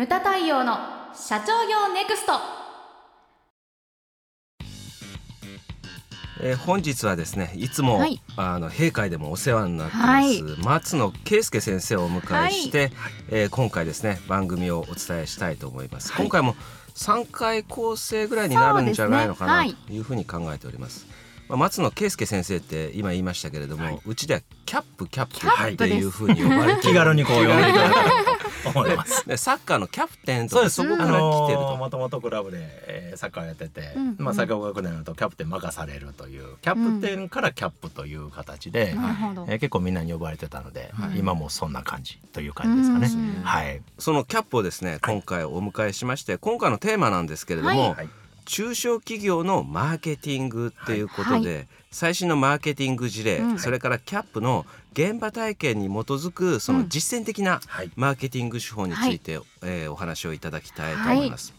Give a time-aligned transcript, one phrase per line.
[0.00, 0.78] ムタ太陽の
[1.14, 2.32] 社長業ネクスト。
[6.42, 12.92] えー、本日はですねいつも、はい、あの閉会でもお世話になってます、はい、松野圭介先生をお迎えして、はい、
[13.28, 16.56] えー、今回ですね番組をお伝えしたいと思います、今回も
[16.94, 19.98] 3回構成ぐらいになるんじゃないのかなとい。
[19.98, 21.06] うふうに考えております。
[21.50, 28.29] まあ、松野圭介先生って今言いましたけれども、はい、うちではキャップキャップっていうふうに呼ばれて 気軽にこう呼んでいただいた
[28.68, 29.26] 思います。
[29.28, 31.76] でサッカーのキャプテンとそこから来てると。
[31.76, 34.08] もともとクラブで、えー、サッカーやってて、うん。
[34.08, 39.00] うん、まあ最高学年だとキャプテン任されるというキャプテンからキャップという形で、うん、
[39.48, 43.08] えー、結構みんなに呼ばれてたので、はい、今もそんな感じという感じですかね、
[43.38, 48.08] うん、はいそのキャップをですね今回お迎えしまして、はい、今回のテーマなんですけれども、はい
[48.50, 57.60] 中小企業のマーケティングっていうことで、はい、最新のマーケティング事例、うん、それからキャップの現場体験に基づくその実践的な
[57.94, 61.54] マーケティング手法について、はい、えー、お話をいただきたいと思います。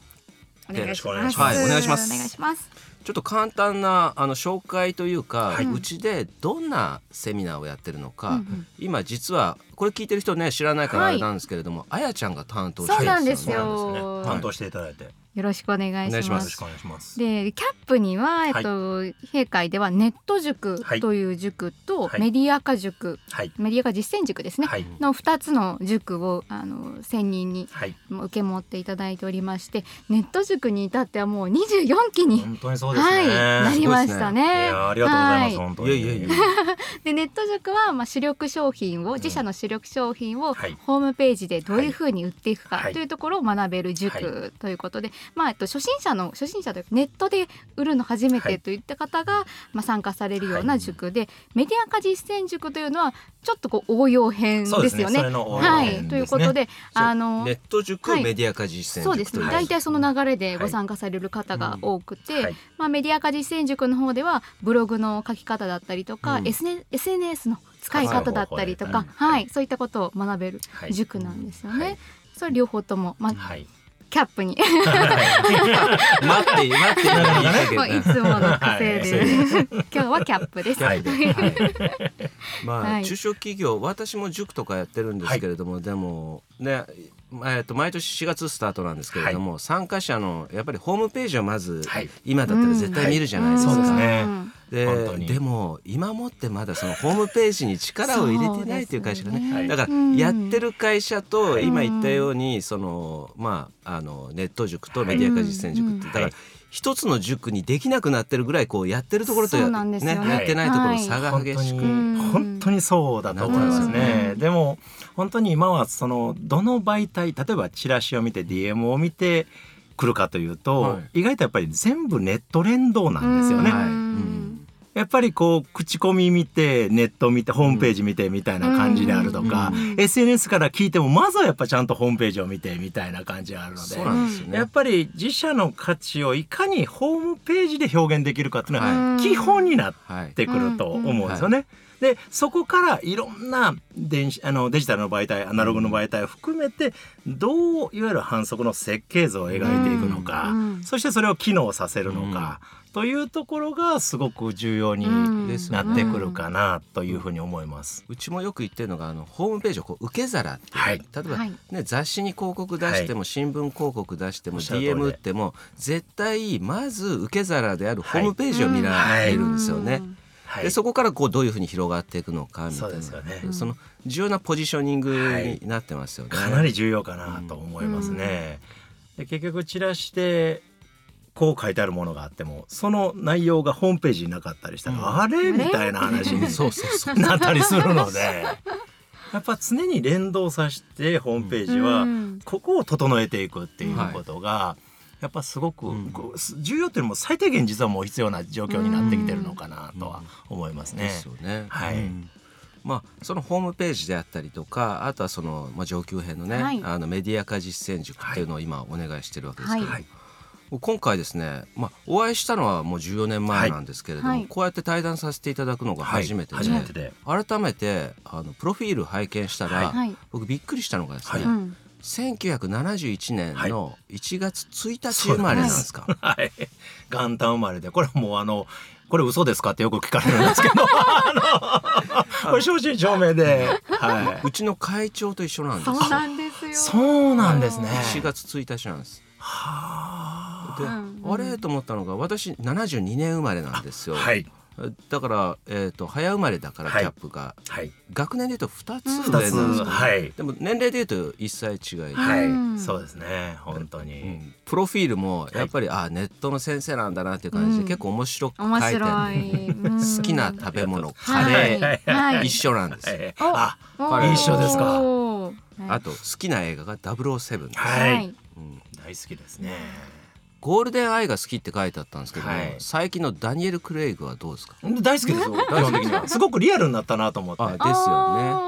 [0.68, 1.58] はい、よろしくお願いします。
[1.58, 2.14] はい、お願いします。
[2.14, 2.70] お願いします。
[3.06, 16.62] ちょっと簡単なあの紹介というか、はい、うちでどんなセミナーをやってるのか、うんうん、今実はこれ聞いてる人ね知らないからあれなんですけれども、あやちゃんが担当してるんですよ、ね、担当していただいてよろしくお願いします。
[16.86, 17.18] ます。
[17.18, 24.68] でキャップには、えっと、はい、閉会ではネット塾という塾と、はい、メディア化塾、はい、メディア化実践塾ですね、
[25.00, 27.70] の2つの塾をあの専任に
[28.10, 33.28] 受け持っていただいておりましてネット塾に至ってはもう24期に本当にそうです、ね、はい、
[33.64, 34.42] なりましたね。
[34.42, 34.70] ね。
[34.70, 35.96] ありがとうございます、本当に。
[35.98, 36.36] いやいやいや
[37.04, 40.54] でネット塾は、まあ、主力商品を自社の主力商品を
[40.86, 55.24] ホームページでどういうふうに売っていくかというところを学べる塾ということで、まあ、えっと、初心者の初心者というかネットで売るの初めてといった方が、まあ、参加されるような塾で、メディア化実践塾というのはちょっとこう応用編ですよね。
[55.24, 55.30] ね。
[55.30, 59.46] はい、ということであのネット塾、はい、メディア化実践そうですね。
[59.48, 70.62] 大体その流れでご参加される方が多くて、はい、まあ、メディア化実践塾の方ではブログの書き方だったりとか、うん、SNS の使い方だったりとか、はい、そういったことを学べる
[70.92, 71.98] 塾なんですよね。
[72.38, 73.68] それ両方とも、まあ、はい
[74.12, 74.56] キャップに。
[74.62, 74.70] 待
[76.42, 80.84] って待ってもういつもの癖で、今日はキャップです。
[80.84, 81.04] はい、
[82.66, 86.84] まあ、中小企業私も塾とかやってるんですけれども、でもね
[87.46, 91.82] えっと毎年4月スタートなんですけれども、参加者のやっぱりホームページをまず、
[92.26, 94.61] 今だったら絶対見るじゃないですか。
[94.72, 94.86] で。
[94.86, 106.30] ででも今もってまだそのホームページに力を入れてないという会社がね、ね、だからやってる会社と今言ったようにそのまああのネット塾とメディア化実践塾ってだから
[106.72, 110.00] 一つの塾にできなくなってるぐらいこうやってるところとや,、ね。
[110.00, 111.82] ね、やってないところ差が激しく、
[112.32, 114.36] 本当にそうだと思いますね。
[114.38, 114.80] でも
[115.18, 119.48] 本当に今はそのどの媒体例えばチラシを見て DM を見て
[119.98, 123.72] 来るかというと、はい、意外とやっぱり全部ネット連動なんですよね。
[124.94, 139.94] やっぱりこう口コミ見てネット見てホームページ見てみたいな感じであるとか、SNS から聞いてもまずはやっぱちゃんとホームページを見てみたいな感じがあるので、ね、やっぱり自社の価値をいかにホームページで表現できるかっていうのは基本になっ
[140.34, 141.66] てくると思うんですよね。
[142.02, 146.94] でそこからいろんな電子あのデジタルの媒体アナログの媒体を含めて
[147.28, 155.08] どういわゆる反則の設計図を描いていくのか、うん、そしてそれを機能させるのか、うん、というところがすごく重要に
[155.70, 158.04] なってくるかなというふうに思います。
[158.10, 161.38] うちもよく言ってるのがあのホームページをこう受け皿はい、例えば、
[161.72, 170.02] ね、雑誌に広告出しても、はい、新聞広告出しても DM 打っても絶対まず受け皿であるホームページを見られるんですよね。
[170.62, 173.02] でそこからこうどういうふうに広がっていくのかみたいな。
[173.02, 176.32] そ,、ね、その重要なポジショニングになってますよね。
[176.32, 178.60] かなり重要かなと思いますね。
[179.18, 180.62] で結局チラシで
[181.34, 185.52] こう書いてあるものがあってもその内容がホームページになかったりしたら、うん、あれ？
[185.52, 186.42] みたいな話に
[187.22, 188.46] なったりするので。
[189.32, 192.06] やっぱ常に連動させてホームページは
[192.44, 194.76] ここを整えていくっていうことが
[195.22, 195.86] やっぱすごく、
[196.58, 201.04] 重要っていうのも最低限実はもう必要な状況になってきてるのかなとは思いますね。
[201.04, 201.68] ですよね。
[201.70, 201.96] はい。
[202.84, 210.06] まあ、そのホームページであったりとかあとはその、まあ、上級編のね、はい、あのメディア化実践塾っていうのを今お願いしてるわけですけど、はい、
[210.80, 217.12] 今回ですね、まあ、お会いしたのはもう14年前なんですけれども、はい、こうやって対談させていただくのが初めてで,、めてで。
[217.26, 219.94] 改めてあのプロフィール拝見したら、
[220.32, 221.44] 僕びっくりしたのがですね、
[222.02, 226.08] 1971年の1月1日生まれなんですか？
[226.22, 226.52] はい、
[227.12, 227.92] 元旦生まれで。
[227.92, 228.66] これはもうあの
[229.10, 230.86] これ嘘ですかってよく聞かれるんですけど。
[232.50, 233.68] これ正真正銘で、
[234.00, 235.92] はい、うちの会長と一緒なんです。
[235.92, 236.76] そうなんですよ。
[236.76, 237.90] そうなんですね。
[238.14, 239.22] 4月1日なんです。
[239.38, 240.51] はあ。
[240.51, 240.51] で、
[240.88, 244.46] あれと思ったのが私72年生まれなんですよ、はい。
[245.10, 259.36] だから、えーと、早生まれだからキャップが、はい、学年でいうと2つ上なんです、はい、でも年齢でいうと1歳違いはい、そうですね本当に、うん、プロフィールもやっぱり、はい、あネットの先生なんだなっていう感じで、うん、結構面白く書いてある。
[259.84, 263.78] 好きな食べ物カレー、はい、一緒なんです、あ
[264.34, 265.02] 一緒ですか？
[265.90, 269.76] あと好きな映画が007です、はい、うん、大好きですね
[270.62, 274.76] ゴールデンアイが好きって書いてあったんですけどはい、最近のダニエル・クレイグはどうですか？
[275.02, 275.50] 大好きです。
[275.50, 277.64] よすごくリアルになったなと思って。
[277.64, 277.94] ですよね。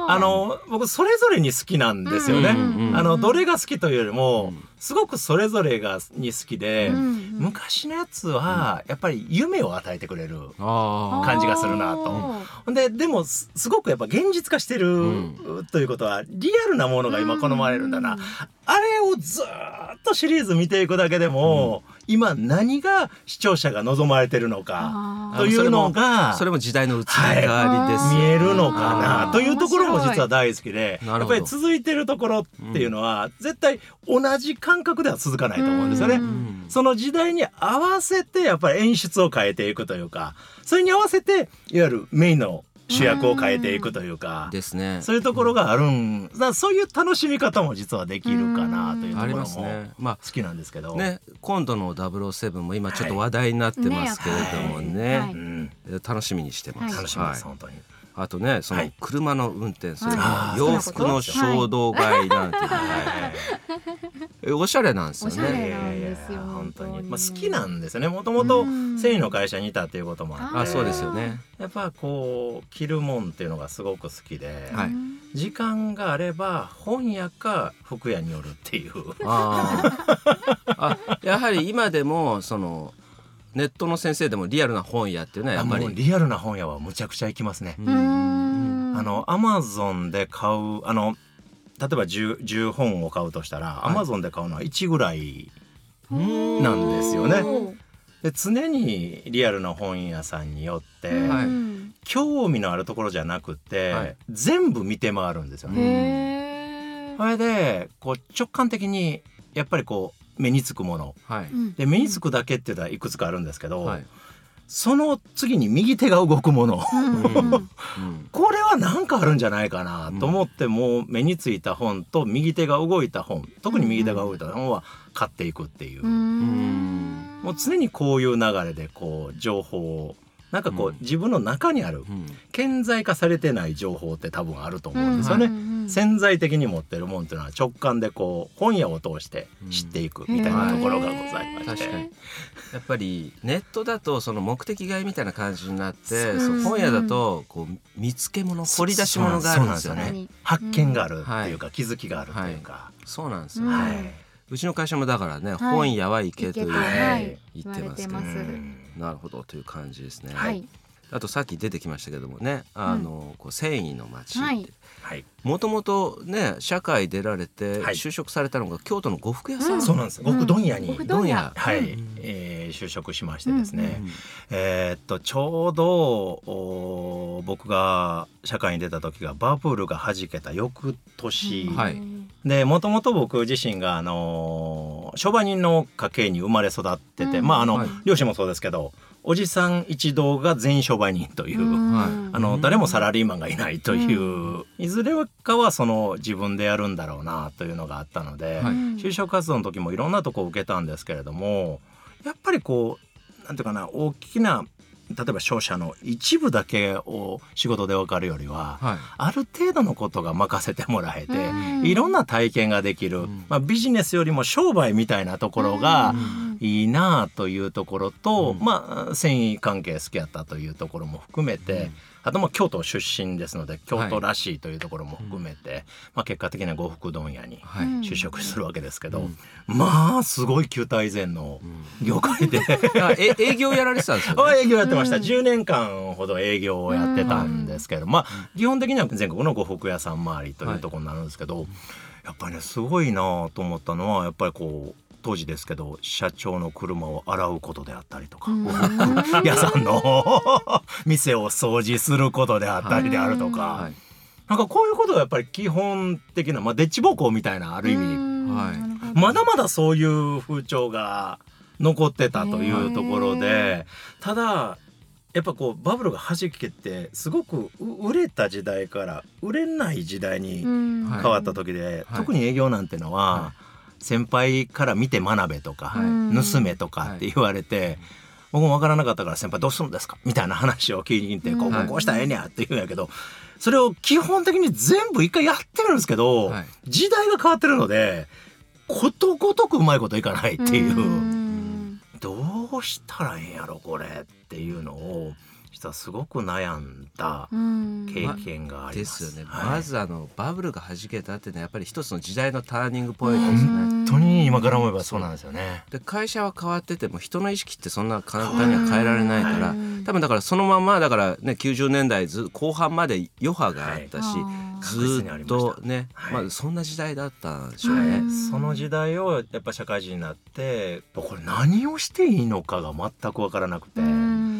[0.09, 2.49] あの僕それぞれに好きなんですよね、
[2.95, 12.73] あのどれが好きというよりも、うんすごくそれぞれがに好きで、うんうん、昔のやつはやっぱり夢を与えてくれる感じがするなと。
[12.73, 18.17] ででもすごくやっぱ現実化してる、うん、ということはリアルなものが今好まれるんだな。
[18.65, 19.45] あれをずっ
[20.03, 36.21] とシリーズ見ていくだけでも、今何が視聴者が望まれてるのかというのがそれも時代の移り変わりです、はい、見えるのかなというところも実は大好きでやっぱり続いてるところっていうのは、絶対同じ感覚では続かないと思うんですよね。
[36.69, 40.33] その時代に合わせてやっぱり演出を変えていくというか
[40.63, 55.19] それに合わせていわゆるメインの主役を変えていくというか、ですね、そういうところがあるんだそういう楽しみ方も実はできるかなというところも好きなんですけど、ね、今度の007も今ちょっと話題になってますけれどもね。
[55.19, 55.35] はい。
[55.35, 55.69] ね
[56.03, 56.95] 楽しみにしてます。
[56.95, 57.75] 楽しみです、本当に
[58.15, 62.67] あとねその車の運転それから洋服の衝動買いなんていうの。
[62.67, 63.31] は、
[64.57, 66.15] おしゃれなんですよね。
[66.53, 68.07] 本当に、まあ、好きなんですよね。
[68.07, 71.39] もともと繊維の会社にいたっていうこともあって、あそうですよね。
[71.57, 74.91] やっぱこう着るもんっていうのがすごく好きで、はい、
[75.33, 78.91] 時間があれば本屋か服屋によるっていう。
[79.25, 79.97] あ
[80.67, 82.93] あやはり今でもその
[83.55, 87.75] ネットの先生でもリアルな本屋っていうのはやっぱりリアルな本屋はむちゃくちゃ行きますね。
[87.77, 91.15] あのアマゾンで買うあの
[91.79, 95.51] 例えば 10, 10本を買うとしたら、アマゾンで買うのは1ぐらい
[96.11, 97.43] なんですよね。
[98.21, 101.47] で常にリアルな本屋さんによって、はい、
[102.05, 105.69] 興味のあるところじゃなくて、はい、全部見て回るんですよ。
[105.69, 107.15] ね。
[107.17, 109.21] それでこう直感的に
[109.53, 111.47] やっぱりこう目につくもの、はい、
[111.77, 114.05] で目につくだけっていうのはいくつかあるんですけど、はい、
[114.67, 116.83] その次に右手が動くもの、
[118.31, 124.83] これは何かあるんじゃないかなと思ってもう目についた本と右手が動いた本特に右手が動いた本は
[125.13, 126.03] 買っていくっていう。
[126.03, 130.15] もう常にこういう流れでこう情報を
[130.53, 132.05] なんかこう、うん、自分の中にある、
[132.51, 141.89] 顕在化されてない情報って多分あると思うんですよね、潜在的に持ってるもんっていうのは直感でこう本屋を通して知っていくみたいなところがございまして、
[142.71, 146.33] やっぱりネットだとその目的買いみたいな感じになって
[146.63, 150.27] 本屋だとこう見つけ物掘り出し物があるんですよね。
[150.43, 154.13] 発見があるっていうか、気づきがあるっていうか、そうなんですよ、はい。
[154.51, 158.19] うちの会社もだからね、本屋は行けというふうに言ってますけど、
[158.97, 160.33] なるほどという感じですね。
[160.33, 160.67] はい。
[161.11, 164.73] あとさっき出てきましたけどもねあの、こう繊維の町って。
[165.43, 170.97] もともとね社会出られて就職されたのが京都の呉服屋さん、そうなんです呉服問屋に。
[171.05, 171.53] 問屋。
[171.55, 174.01] はい、えー、就職しましてですね、
[174.49, 182.01] えっとちょうど僕が社会に出た時がバブルがはじけた翌年、はい
[182.45, 188.91] でもともと僕自身があの商売人の家系に生まれ育ってて、まああの、両親もそうですけど
[189.23, 198.61] おじさん一同が全員商売人という、あの誰もサラリーマンがいないという、いずれかはその自分でやるんだろうなというのがあったので、
[198.97, 201.79] 就職活動の時もいろんなとこを受けたんですけれども
[202.25, 202.97] やっぱりこ
[203.43, 204.65] うなんていうかな大きな
[205.15, 216.13] 例えば商社の一部だけを仕事で分かるよりは、はい、ある程度のことが任せてもらえて、いろんな体験ができる、まあ、ビジネスよりも商売みたいなところが
[216.59, 221.91] いいなというところと、まあ、繊維関係好きやったというところも含めて、
[222.23, 225.83] あとも京都出身ですので京都らしいというところも含めて、はい、
[226.15, 227.59] まあ、結果的には呉服問屋に
[228.01, 229.29] 就職するわけですけど、はい、
[229.67, 231.59] まあすごい旧態前の
[232.01, 232.61] 業界で。
[233.17, 238.25] え営業やられてたんですよ、ね、 営業やってました、うん、10年間ほど営業をやってたんですけど、まあ
[238.57, 241.67] 基本的には全国の呉服屋さん周りというところになるんですけど、
[242.23, 248.51] やっぱりねすごいなと思ったのはやっぱりこう当時ですけど社長の車を洗うことであったりとか
[249.43, 250.03] 屋さんの
[251.07, 253.93] 店を掃除することであったりであるとか、はい、
[254.47, 258.05] なんかこういうことがやっぱり基本的な、まあ、デッチ暴行みたいなある意味、
[258.51, 258.73] は
[259.15, 261.39] い、まだまだそういう風潮が
[261.79, 263.87] 残ってたというところで
[264.19, 264.77] ただ
[265.33, 273.62] やっぱこうバブルがはじけてすごく売れた時代から売れない時代に変わった時で、はい、特に営業なんてのは、はい、
[274.03, 277.97] 先輩から見て学べとか、はい、盗めとかって言われて。
[278.51, 280.15] 僕も分からなかったから先輩どうするんですか？
[280.25, 283.09] みたいな話を聞いてこうこうこうしたらええにゃって言うんやけど
[283.57, 286.53] それを基本的に全部一回やってるんですけど
[286.85, 288.27] 時代が変わってるので
[288.87, 291.99] ことごとくうまいこといかないっていう。
[292.19, 295.33] どうしたらええんやろこれっていうのを
[295.83, 299.25] 実はすごく悩んだ経験があります。
[299.25, 299.49] ですよね。
[299.49, 303.69] はい、まずあのバブルが弾けたっていうのはやっぱり一つの時代のターニングポイントですね。
[303.69, 305.83] 本当に今から思えばそうなんですよね。
[305.89, 309.75] で会社は変わってても人の意識ってそんな簡単には変えられないから、
[310.05, 314.25] 多分だからそのままだからね90年代ず後半まで余波があったし。
[314.37, 318.23] はいずっとね、まあそんな時代だったんでしょうね。
[318.51, 324.01] その時代をやっぱ社会人になってこれ何をしていいのかが全く分からなくて。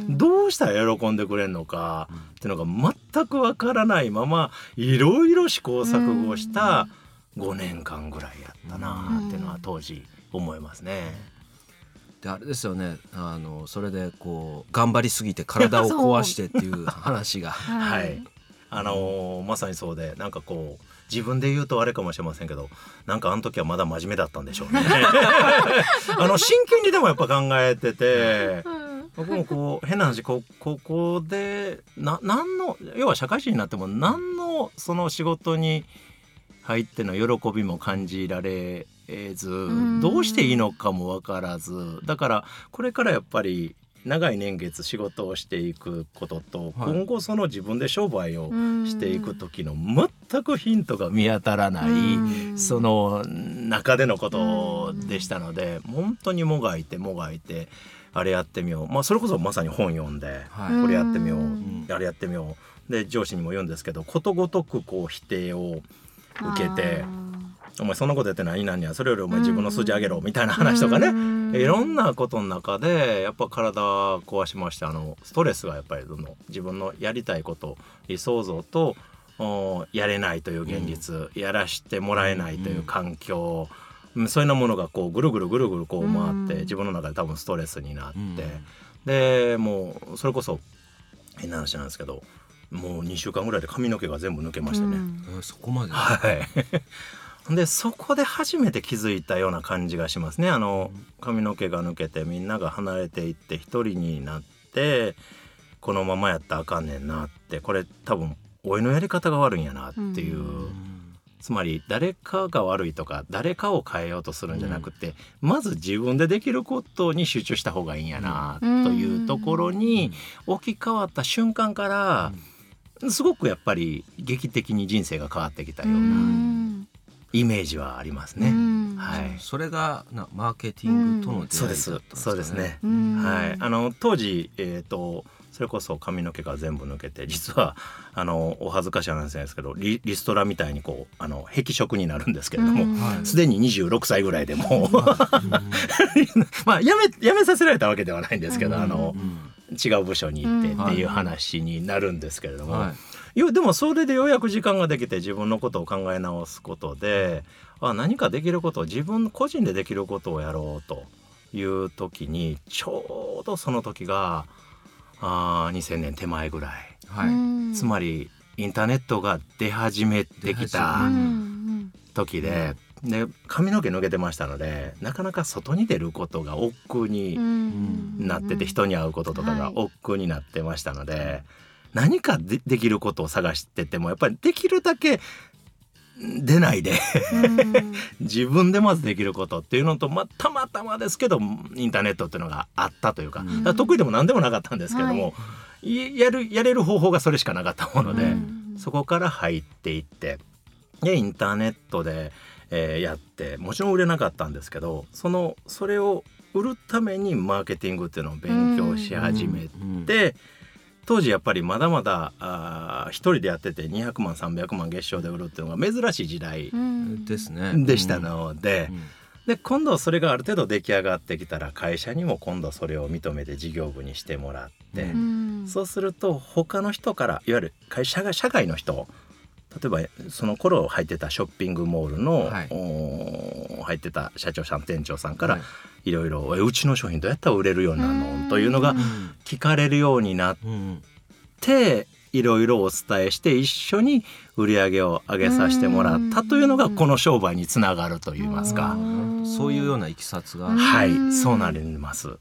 [0.10, 6.88] どうしたら喜んでくれるのかっていうのが全くわからないままいろいろ試行錯誤した
[7.38, 11.34] 5年間ぐらいやったなっていうのは当時思いますね。
[12.22, 12.98] であれですよね。
[13.14, 17.52] あのそれでこう頑張りすぎて体を壊してっていう話が。
[17.52, 18.24] はい。
[18.70, 22.70] あのー、まさにそうでなんかこう自分で言うとあれかもしれませんけど
[23.06, 24.82] なんかあの時はまだ真面目だったんでしょうね。
[26.18, 28.64] あの真剣にでもやっぱ考えてて、
[29.16, 35.86] 僕もこう変な話こ高校でな何の要は社会人になっても何のその仕事に
[36.64, 38.88] 入っての喜びも感じられ
[39.36, 39.70] ず
[40.02, 48.50] どうしていいのかも分からずだからこれからやっぱり長い年月仕事をしていくことと、はい、今後その自分で商売を
[48.86, 51.92] していく時の全くヒントが見当たらない
[52.58, 57.68] その中でのことでしたので本当にもがいてもがいて
[58.14, 61.92] あれやってみよう、まあ、それこそまさに本読んで、はい、これやってみよう。
[61.92, 62.56] あれやってみよ
[62.90, 62.92] う。
[62.92, 65.82] で上司にも言うんですけどことごとくこう否定を
[66.56, 67.04] 受けて。
[67.80, 68.64] お前そんなことやってない？
[68.64, 68.94] なんや？
[68.94, 71.58] それよりお前自分の数字上げろみたいな話とかね。
[71.58, 73.82] いろんなことの中でやっぱ体
[74.20, 77.78] 壊しましてあのストレスがやっぱりどの自分のやりたいこと
[78.08, 78.96] 理想像と
[79.92, 83.68] やれないという現実、うん、やらしてもらえないという環境、
[84.16, 88.14] うん、そういうなものがこうぐるぐるぐるぐるこう回って、自分の中で多分ストレスになっ
[89.06, 90.60] て、でもうそれこそ
[91.38, 92.24] 変な話なんですけど
[92.72, 94.98] もう2週間ぐらいで髪の毛が全部抜けましてね。
[95.42, 96.48] そこまで、はい
[97.50, 100.50] でそこで初めて気づいたような感じがしますね。
[100.50, 105.16] あの髪の毛が抜けてみんなが離れていって一人になって
[105.82, 120.14] このままやったらあかんねんなってこれ多分俺のやり方が悪いんやなっていう、うん、つまり誰かが悪いとか誰かを変えようとするんじゃなくて、うん、まず自分でできることに集中した方がいいんやなというところに
[120.48, 122.32] 置き換わった瞬間から
[123.10, 126.64] すごくやっぱり劇的に人生が変わってきたような。
[127.34, 128.54] イメージはありますね。
[128.98, 129.40] はい。
[129.40, 132.00] それがなマーケティングとの出会いだったんですね。
[132.14, 132.80] そうですね。
[132.84, 133.58] はい。
[133.60, 137.76] あの当時えっ、ー、とそれこそ髪の毛が全部抜けて実は
[138.14, 144.90] あのお恥ずかしい話ですけどリリストラみたいにこうあの壁色になるんですけれどもすで、に26歳ぐらいでも
[146.66, 149.16] まあやめやめさせられたわけではないんですけどあの
[149.84, 152.74] 違う部署に行ってっていう話になるんですけれども。
[152.74, 152.94] はい
[153.36, 157.44] いやでもそれでようやく時間ができて自分のことを考え直すことで
[157.82, 161.04] あ何かできることを自分個人でできることをやろうと
[161.54, 164.46] いう時にちょうどその時が
[165.20, 166.72] あ2000年手前ぐらい、
[167.08, 171.10] はい、つまりインターネットが出始めてきた
[172.14, 172.76] 時で。
[173.04, 177.38] で髪の毛抜けてましたのでなかなか外に出ることが億劫に
[178.18, 181.44] なってて人に会うこととかが億劫になってましたので、
[181.94, 185.20] 何かでできることを探しててもやっぱりできるだけ
[186.18, 186.94] 出ないで。
[188.22, 191.40] 自分でまずできることっていうのと、まあ、たまたまですけど
[191.76, 193.44] インターネットっていうのがあったというか,、
[193.76, 195.32] 得意でも何でもなかったんですけども、は
[195.82, 198.36] い、やるやれる方法がそれしかなかったもので、
[198.78, 200.40] そこから入っていって
[201.02, 202.32] でインターネットで、
[202.70, 206.24] えー、やってもちろん売れなかったんですけどそのそれを
[206.54, 209.68] 売るためにマーケティングっていうのを勉強し始め
[210.06, 210.36] て。
[211.06, 216.72] 当時やっぱりまだまだあ一人でやってて200万300万月賞で売るっていうのが珍しい時代
[217.26, 217.86] ですね。
[217.86, 218.90] でしたので、
[219.46, 229.08] で今度それがある程度出来上がってきたら会社にも今度それを認めて事業部にしてもらって、うん、そうすると他の人からいわゆる会社が社外の人
[229.82, 230.00] 例えば
[230.30, 235.60] その頃入ってたショッピングモールの、はい、入ってた社長さん店長さんから、
[236.06, 236.12] い。
[236.12, 238.14] ろいろ「うちの商品どうやったら売れるようになる
[238.44, 238.94] の?」というのが
[239.46, 240.58] 聞かれるようになっ
[241.62, 244.26] て、いろいろお伝えして一緒に
[244.58, 248.98] 売り上げを上げさせてもらったというのがこの商売につながるといいますか。
[249.46, 250.70] そういうようないきさつが。
[250.70, 252.38] はいそうなります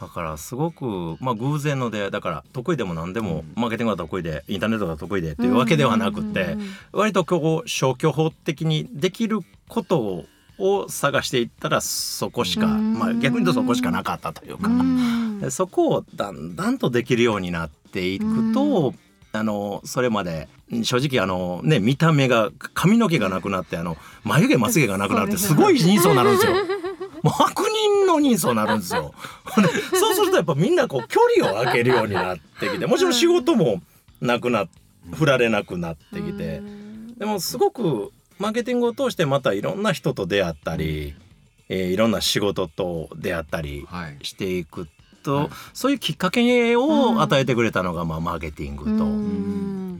[0.00, 6.56] だからすごく、まあ、偶然の出会いだから得意でも何でも、マーケティングが得意でインターネットが得意でっていうわけではなくて、
[6.92, 10.24] 割とこう消去法的にできること
[10.58, 18.94] を探していったらそこしか、まあ、逆に言うとそこしかなかったというか、そこをだんだんとできるようになっていくと、
[19.32, 20.48] あのそれまで
[20.82, 26.52] 正直あのね見た目が髪の毛がなくなってあの眉毛まつげがなくなってすごい人相になるんですよ。
[27.24, 29.14] もう悪人の人相になるんですよ。
[29.98, 33.80] そうするとやっぱみんなこう距離を空けるようになってきてもちろん仕事も
[34.20, 34.66] なくな
[35.10, 36.60] 振られなくなってきて
[37.16, 41.14] でもすごくマーケティングを通してまたいろんな人と出会ったり、
[41.70, 43.86] えー、いろんな仕事と出会ったり
[44.22, 44.86] していく
[45.22, 48.84] と、はい、そういうきっかけを与えてくれたのが、まあ、マーケティング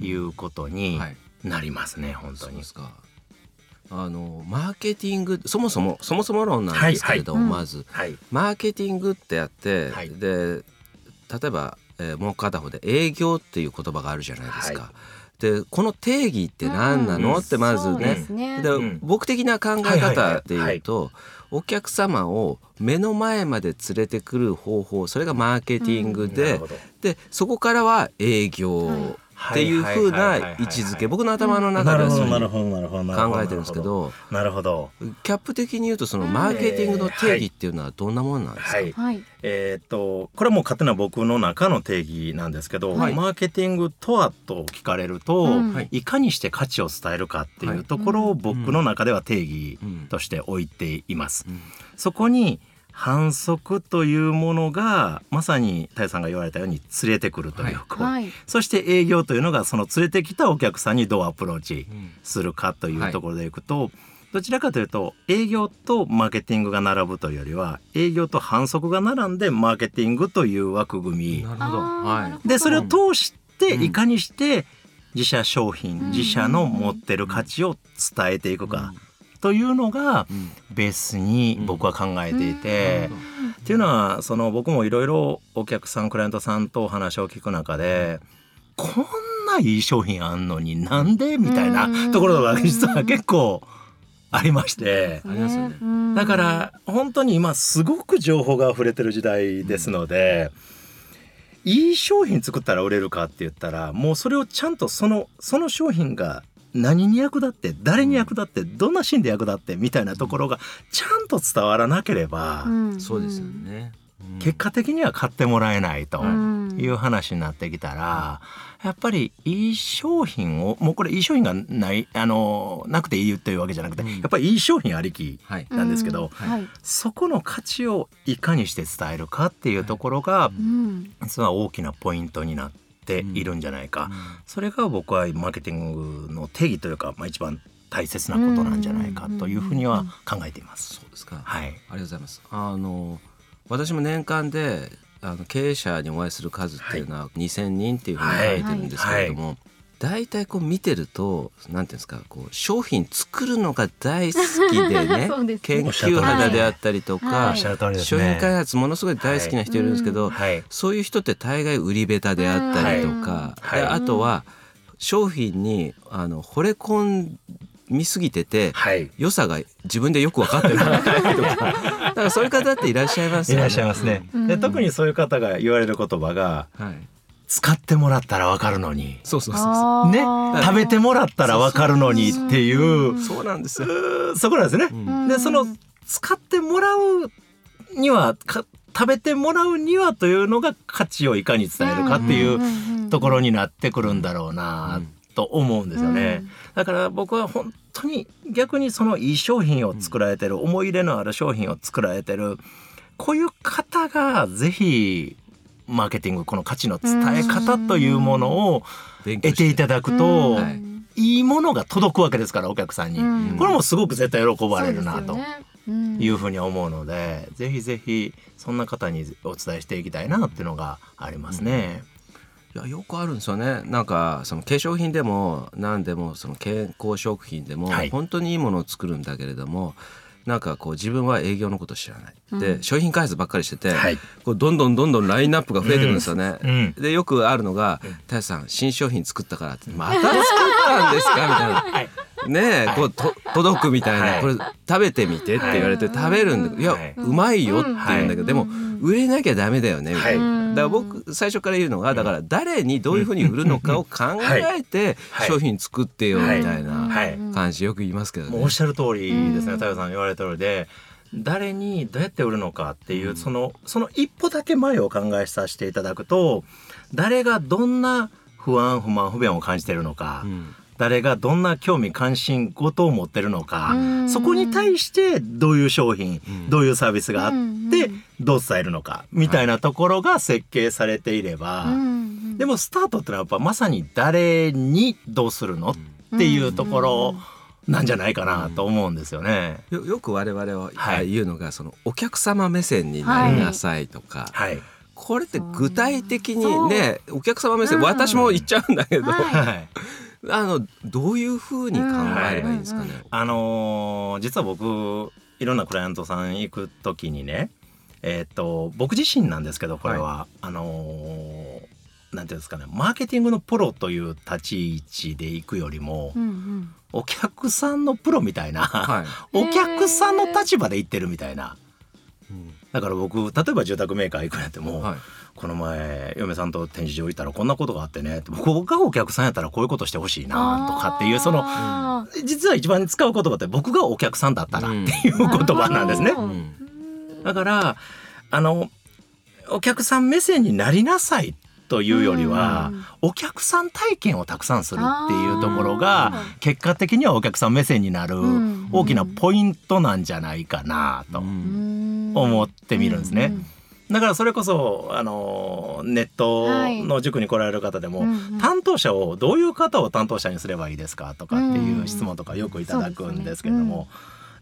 [0.00, 1.00] ということに
[1.42, 2.62] なりますね、本当に。
[3.90, 10.62] あのマーケティングそもそもそもそも論なんですけれども、はいはい、まず、はい、マーケティングってやって、で
[11.30, 14.92] 例えば、えー、もう片方で営業っていう言葉があるじゃないですか。
[15.38, 18.24] でこの定義って何なの、うん、ってまずね。
[18.62, 21.10] で、ね、僕的な考え方っていうと、
[21.50, 26.68] お客様を目の前まで連れてくる方法それがマーケティングで、うん、
[27.00, 29.16] でそこからは営業、
[29.50, 31.06] っていうふうな位置づけ。
[31.08, 34.12] 僕の頭の中ではそう考えてるんですけど。
[34.30, 34.90] なるほど。
[35.22, 38.92] キャップ的に言うとそのマーケティングの定義っていうのはどんなもんなんですか、はい。
[38.92, 46.02] はい、えー、っとこれはもう勝手な僕の中の定義なんですけど、はい、マーケティングとはと聞かれると、うん、い。
[46.02, 49.78] かにして価値を伝えるかっていうところを僕の中では定義
[50.10, 51.46] として置いています。
[51.96, 52.60] そこに
[52.96, 61.88] 反則というものがまさに太さんが言われたように連れてくるという行為、はい、そして営業というのがその連れてきたお客さんにどうアプローチ
[62.22, 63.90] するかというところでいくと、はい、
[64.32, 71.44] どちらかというと営業とマーケティングが並ぶというよりは営業と反則が並んでマーケティングという枠組み。
[71.44, 74.66] はい、でそれを通していかにして
[75.16, 77.76] 自社商品、自社の持ってる価値を
[78.16, 78.94] 伝えていくか。
[79.44, 80.26] というのが
[80.70, 83.10] ベースに僕は考えていて、
[83.60, 88.20] っていうのはその僕もいろいろお客さんクライアントさんとお話を聞く中で
[88.74, 89.04] こん
[89.46, 93.60] ないい商品あんのになんでみたいなところが実は結構
[94.30, 95.20] ありまして、
[96.14, 100.52] だから本当に今すごく情報が溢れてる時代ですので。
[101.66, 106.42] いい商品作ったら売れるかって言ったらもうそれをちゃんとそのその商品が
[106.74, 110.58] 何に役立って誰に役立ってどんなシーンで役立ってみたいなところが
[110.90, 112.66] ちゃんと伝わらなければ、
[112.98, 113.92] そうですよね、
[114.40, 118.40] 結果的には買ってもらえないという話になってきたら、
[118.82, 125.38] やっぱりいい商品をもうこれいい商品がないあのなくていいというわけじゃなくて、やっぱりいい商品ありき
[125.70, 126.30] なんですけど、
[126.82, 130.50] そこの価値をいかにして伝えるかっていうところが、
[131.22, 132.83] 実は大きなポイントになって。
[133.04, 140.96] ているんじゃないか、うん、それが僕はマーケティングの定義というか、まあ、一番大切なことなんじゃないかというふうには考えています。
[140.96, 141.40] そうですか。
[141.44, 141.68] はい。
[141.68, 142.42] ありがとうございます。
[142.50, 143.20] あの
[143.68, 144.90] 私も年間で
[145.20, 164.44] あの経営者にお会いする数っていうのは2,000人っていうふうに書いてるんですけれども、はいはい大体こう見てるとなんていうんですかこう商品作るのが大好きでね ね、研究肌であったりとか、はい、商品開発ものすごい大好きな人いるんですけど、はい、そういう人って大概売り下手であったりとか、はい、あとは
[164.98, 167.36] 商品にあの惚れ込
[167.88, 171.72] みすぎてて、はい、良さが自分でよく分かってないとか。
[172.14, 173.58] だからそういう方っていらっしゃいますね。
[173.58, 174.28] いらっしゃいますね。
[174.46, 177.13] で特にそういう方が言われる言葉が、はい
[177.54, 179.20] 使ってもらったらわかるのに。
[179.22, 180.24] そうそうそうね。
[180.60, 183.16] 食べてもらったらわかるのにっていう。
[183.20, 183.84] そうなんです
[184.36, 185.64] そこなんですね、うん、でその
[186.04, 187.30] 使ってもらう
[187.96, 195.00] にはか食べてもらうにはというのが価値をいかに伝えるかっていうところになってくるんだろうな
[195.36, 196.42] と思うんですよね。
[196.74, 202.58] だから僕は本当に逆にそのいい商品を作られてる思い入れのある商品を作られてる
[203.16, 205.36] こういう方がぜひ
[205.86, 208.82] マーケティングこの価値の伝え方というものを
[209.24, 209.68] 得て。
[209.68, 209.76] い。
[209.76, 210.58] ただくと、
[211.16, 211.40] い。
[211.40, 213.18] いものが届くわけですからお客さんに、
[213.56, 215.38] これもすごく絶対喜ばれるなと
[215.88, 222.02] いうふうに思うので、ぜひぜひそんな方にお伝えしていきたいなっていうのがありますね。
[222.74, 223.82] いやよくあるんですよね。
[223.84, 229.94] なんかその化粧品でも何でもその健康食品でも本当にいいものを作るんだけれども、
[230.46, 236.58] なんかこう自分は営業のこと知らない、うん、で商品開発ばっかりしてて、はい、こうどんどんどんどんラインナップが増えてくるんですよね。
[236.62, 240.30] うん、でよくあるのが「太、う、さん新商品作ったから」って「また作っ
[240.86, 241.74] たんですか?」みたいな。
[241.92, 242.08] はい。
[242.46, 244.54] ねこうと届くみたいな、これ
[244.86, 248.66] 食べてみてって言われて食べるんだけど、い、や、うまいよって言うんだけど、でも
[249.00, 250.63] 売れなきゃダメだよねみたいな。
[250.74, 257.08] だから僕最初から言うのがだから誰にどういうふうに売るのかを考えて商品作ってよみたいな
[257.54, 258.62] 感じよく言いますけどね。
[258.62, 260.88] おっしゃる通りですね太陽さん言われた通りで。
[261.36, 266.62] 誰にどうやって売るのかっていう、そのその一歩だけ前を考えさせていただくと
[267.12, 273.96] 誰がどんな不安不満不便を感じているのか、うん、誰がどんな興味関心事を持ってるのか
[274.28, 277.52] そこに対してどういう商品、うん、どういうサービスがあっ
[277.90, 281.86] てどう伝えるのかみたいなところが設計されていれば、
[282.56, 285.90] でもスタートってのはやっぱまさに誰にどうするの？
[285.90, 285.96] っ
[286.36, 287.34] ていうところ。
[287.86, 289.84] なんじゃないかなと思うんですよね。
[289.90, 290.90] よよく我々は
[291.22, 294.78] 言うのが、はい、そのお客様目線になりなさいとか、はい、
[295.14, 299.88] これって具体的にねお客様目線、私も言っちゃうんだけど、はい、
[300.50, 302.04] あのどういうふうに考
[302.50, 303.24] えればいいんですかね？
[303.30, 307.70] あのー、実は僕いろんなクライアントさん行く時にね、
[308.22, 312.84] えー、っと僕自身なんですけどこれは、はい、あのー、なんていうんですかね。
[312.88, 319.26] マーケティングのプロという立ち位置で行くよりも、うんうん、お客さんのプロみたいな、はい、
[319.56, 321.76] お客さんの立場で行ってるみたいな。
[322.92, 325.18] だから僕例えば住宅メーカー行くんやっても、はい、
[325.56, 328.42] この前嫁さんと展示場行ったらこんなことがあってね。
[328.64, 334.96] 僕がお客さんやったらこういうことしてほしいなとかっていうその実は一番使う言葉って僕がお客さんだったらって
[335.28, 336.32] いう言葉なんですね。
[337.44, 337.96] だから
[338.50, 338.90] あの
[339.70, 341.54] お客さん目線になりなさい
[341.88, 348.36] というよりは、お客さん体験をたくさんするっていうところが結果的にはお客さん目線になる
[348.90, 353.52] 大きなポイントなんじゃないかなと思ってみるんですね。
[354.10, 356.68] だからそれこそあのネット
[357.04, 358.28] の塾に来られる方でも、はい、
[358.60, 364.08] 担当者をどういう方を担当者にすればいいですかとかっていう質問とかよくいただくんですけれども、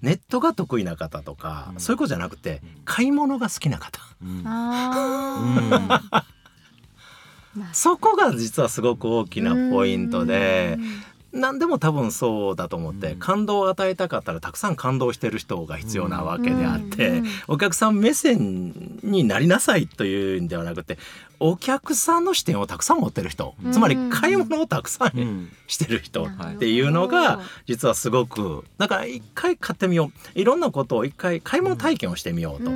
[0.00, 4.00] うん、ネットが得意な方とか、うん、そういうことじゃなくて買い物が好きな方。
[7.74, 10.78] そこが実はすごく大きなポイントで。
[11.32, 20.98] 何でも多分そうだと思って、感動を与えたかったらたくさん感動してる人が必要なわけであって、お客さん目線になりなさいというんではなくて
[21.40, 32.70] お客さんの視点をたくさん持ってる人、つまり買い物をたくさんしてる人っていうのが実はすごくだから一回買ってみよういろんなことを一回買い物体験をしてみようと。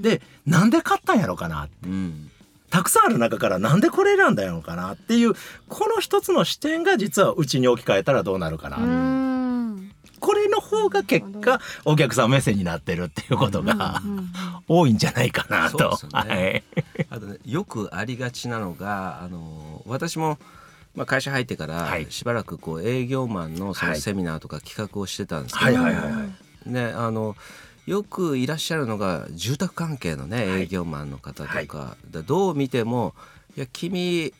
[0.00, 1.88] でなんで買ったんやろうかなって。
[2.70, 5.34] たくさんある中からなんでこれ選んだのかなっていう
[5.68, 8.78] この一つの視点が実はうちに置き換えたらどうなるかな。
[10.20, 14.02] これの方が結果お客さん目線になってるっていうことが
[14.66, 15.98] 多いんじゃないかなと。
[16.02, 16.64] ね、はい、
[17.08, 20.38] あとねよくありがちなのがあの私も
[20.94, 25.78] まあ、会社入ってからしばらくこう営業マンのそのセミナーとか企画をしてたんですけど、
[26.66, 27.36] ねあの
[27.88, 33.14] よくいらっしゃるのが住宅関係のね営業マンの方とか,、はい、だどう見ても
[33.56, 34.34] 「いや君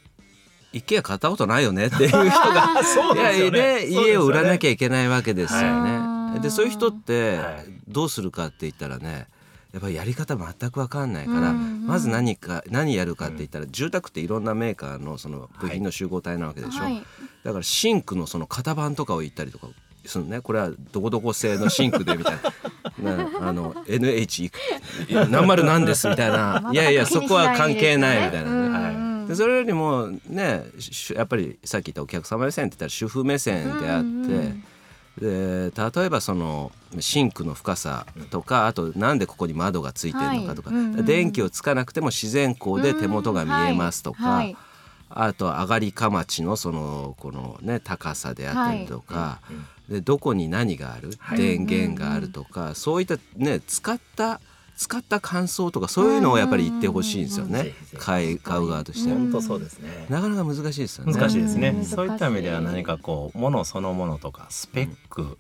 [0.71, 2.29] 一軒家買ったことないよね」っていう人が
[3.33, 6.41] いやね、家を売らなきゃいけないわけですよね。
[6.41, 7.41] でそういう人って
[7.89, 9.27] どうするかって言ったらね
[9.73, 17.03] やっぱりやり方全く分かんないから、まず何か何やるかって言ったら、住宅っていろんなメーカーのその部品の集合体なわけでしょ、はい、
[17.45, 19.69] だからシンクのその型番とかを言ったりとか
[20.07, 20.41] するね。
[20.41, 22.41] これはどこどこ製のシンクでみたいな、
[22.99, 24.51] ね、あの NH
[25.31, 26.71] 何丸なんですみたいな。
[26.73, 28.69] いやいやそこは関係ないみたいな。
[28.69, 28.69] ね。
[28.69, 29.29] はい。
[29.29, 30.65] でそれよりもね
[31.15, 34.55] やっぱりさっき言ったお客様目線って言ったら主婦目線であって、
[35.21, 40.71] で例えばそのシンクの深さとかあとなんでここに窓がついてるのかとか、
[41.03, 44.45] 電気をつかなくても自然光で手元が見えますとか、
[45.11, 49.41] あと上がりかまちのそのこのね高さであったりとか、
[49.89, 54.41] でどこに何がある、電源があるとか、そういったね使った
[54.77, 59.13] 使った感想とかそういうのをやっぱり言ってほしいんですよね、買い買う側として。
[59.13, 60.07] 本当そうですね。
[60.09, 61.13] なかなか難しいですよね。
[61.13, 65.37] 難しいですね、そういった意味では何かこうものそのものとかスペック、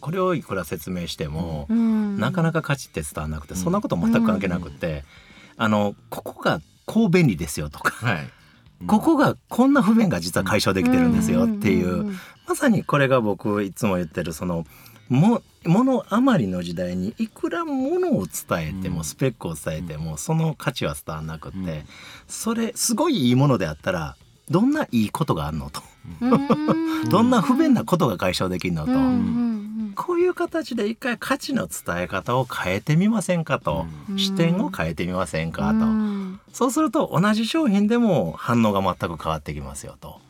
[0.00, 5.04] これをいくら説明しても、なかなか価値って伝わらなくて、そんなこと全く関係なくて、
[5.56, 8.30] あのここがこう便利ですよとか、はい、
[8.86, 12.16] ここがこんな不便が実は解消できてるんですよっていう、
[12.48, 14.64] まさにこれが僕いつも言ってるその
[15.08, 21.84] も物余りの時代にいくら物を伝えても、スペックを伝えてもその価値は伝わらなくって、
[22.28, 24.16] それすごいいいものであったら
[24.48, 25.82] どんないいことがあるのと。
[27.10, 28.92] どんな不便なことが解消できるのと。
[29.96, 35.52] こういう形で一回価値の伝え方を変えてみませんかと、視点を変えてみません。
[35.52, 35.84] かと、
[36.52, 40.20] そうすると同じ商品でも反応が全く変わってきますよと。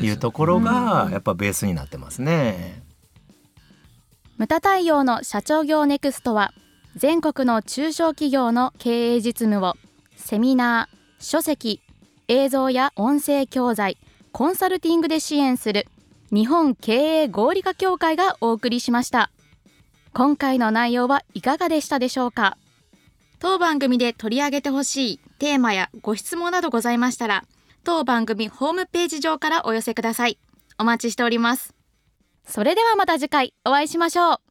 [0.00, 2.82] いうところがやっぱベースになってますね。
[4.36, 6.52] ムタ対応の社長業ネクストは
[6.94, 9.74] 全国の中小企業の経営実務を
[10.16, 11.80] セミナー、書籍、
[12.28, 13.96] 映像や音声教材、
[14.30, 15.86] コンサルティングで支援する
[16.30, 19.30] 日本経営合理化協会がお送りしました。
[20.12, 22.56] 今回の内容はいかがでしたでしょうか？
[23.38, 27.44] 当番組で取り上げてほしいテーマやご質問などございましたら
[27.84, 30.38] 当番組ホームページ上からお寄せください。
[30.78, 31.74] お待ちしております。
[32.46, 34.47] それではまた次回お会いしましょう。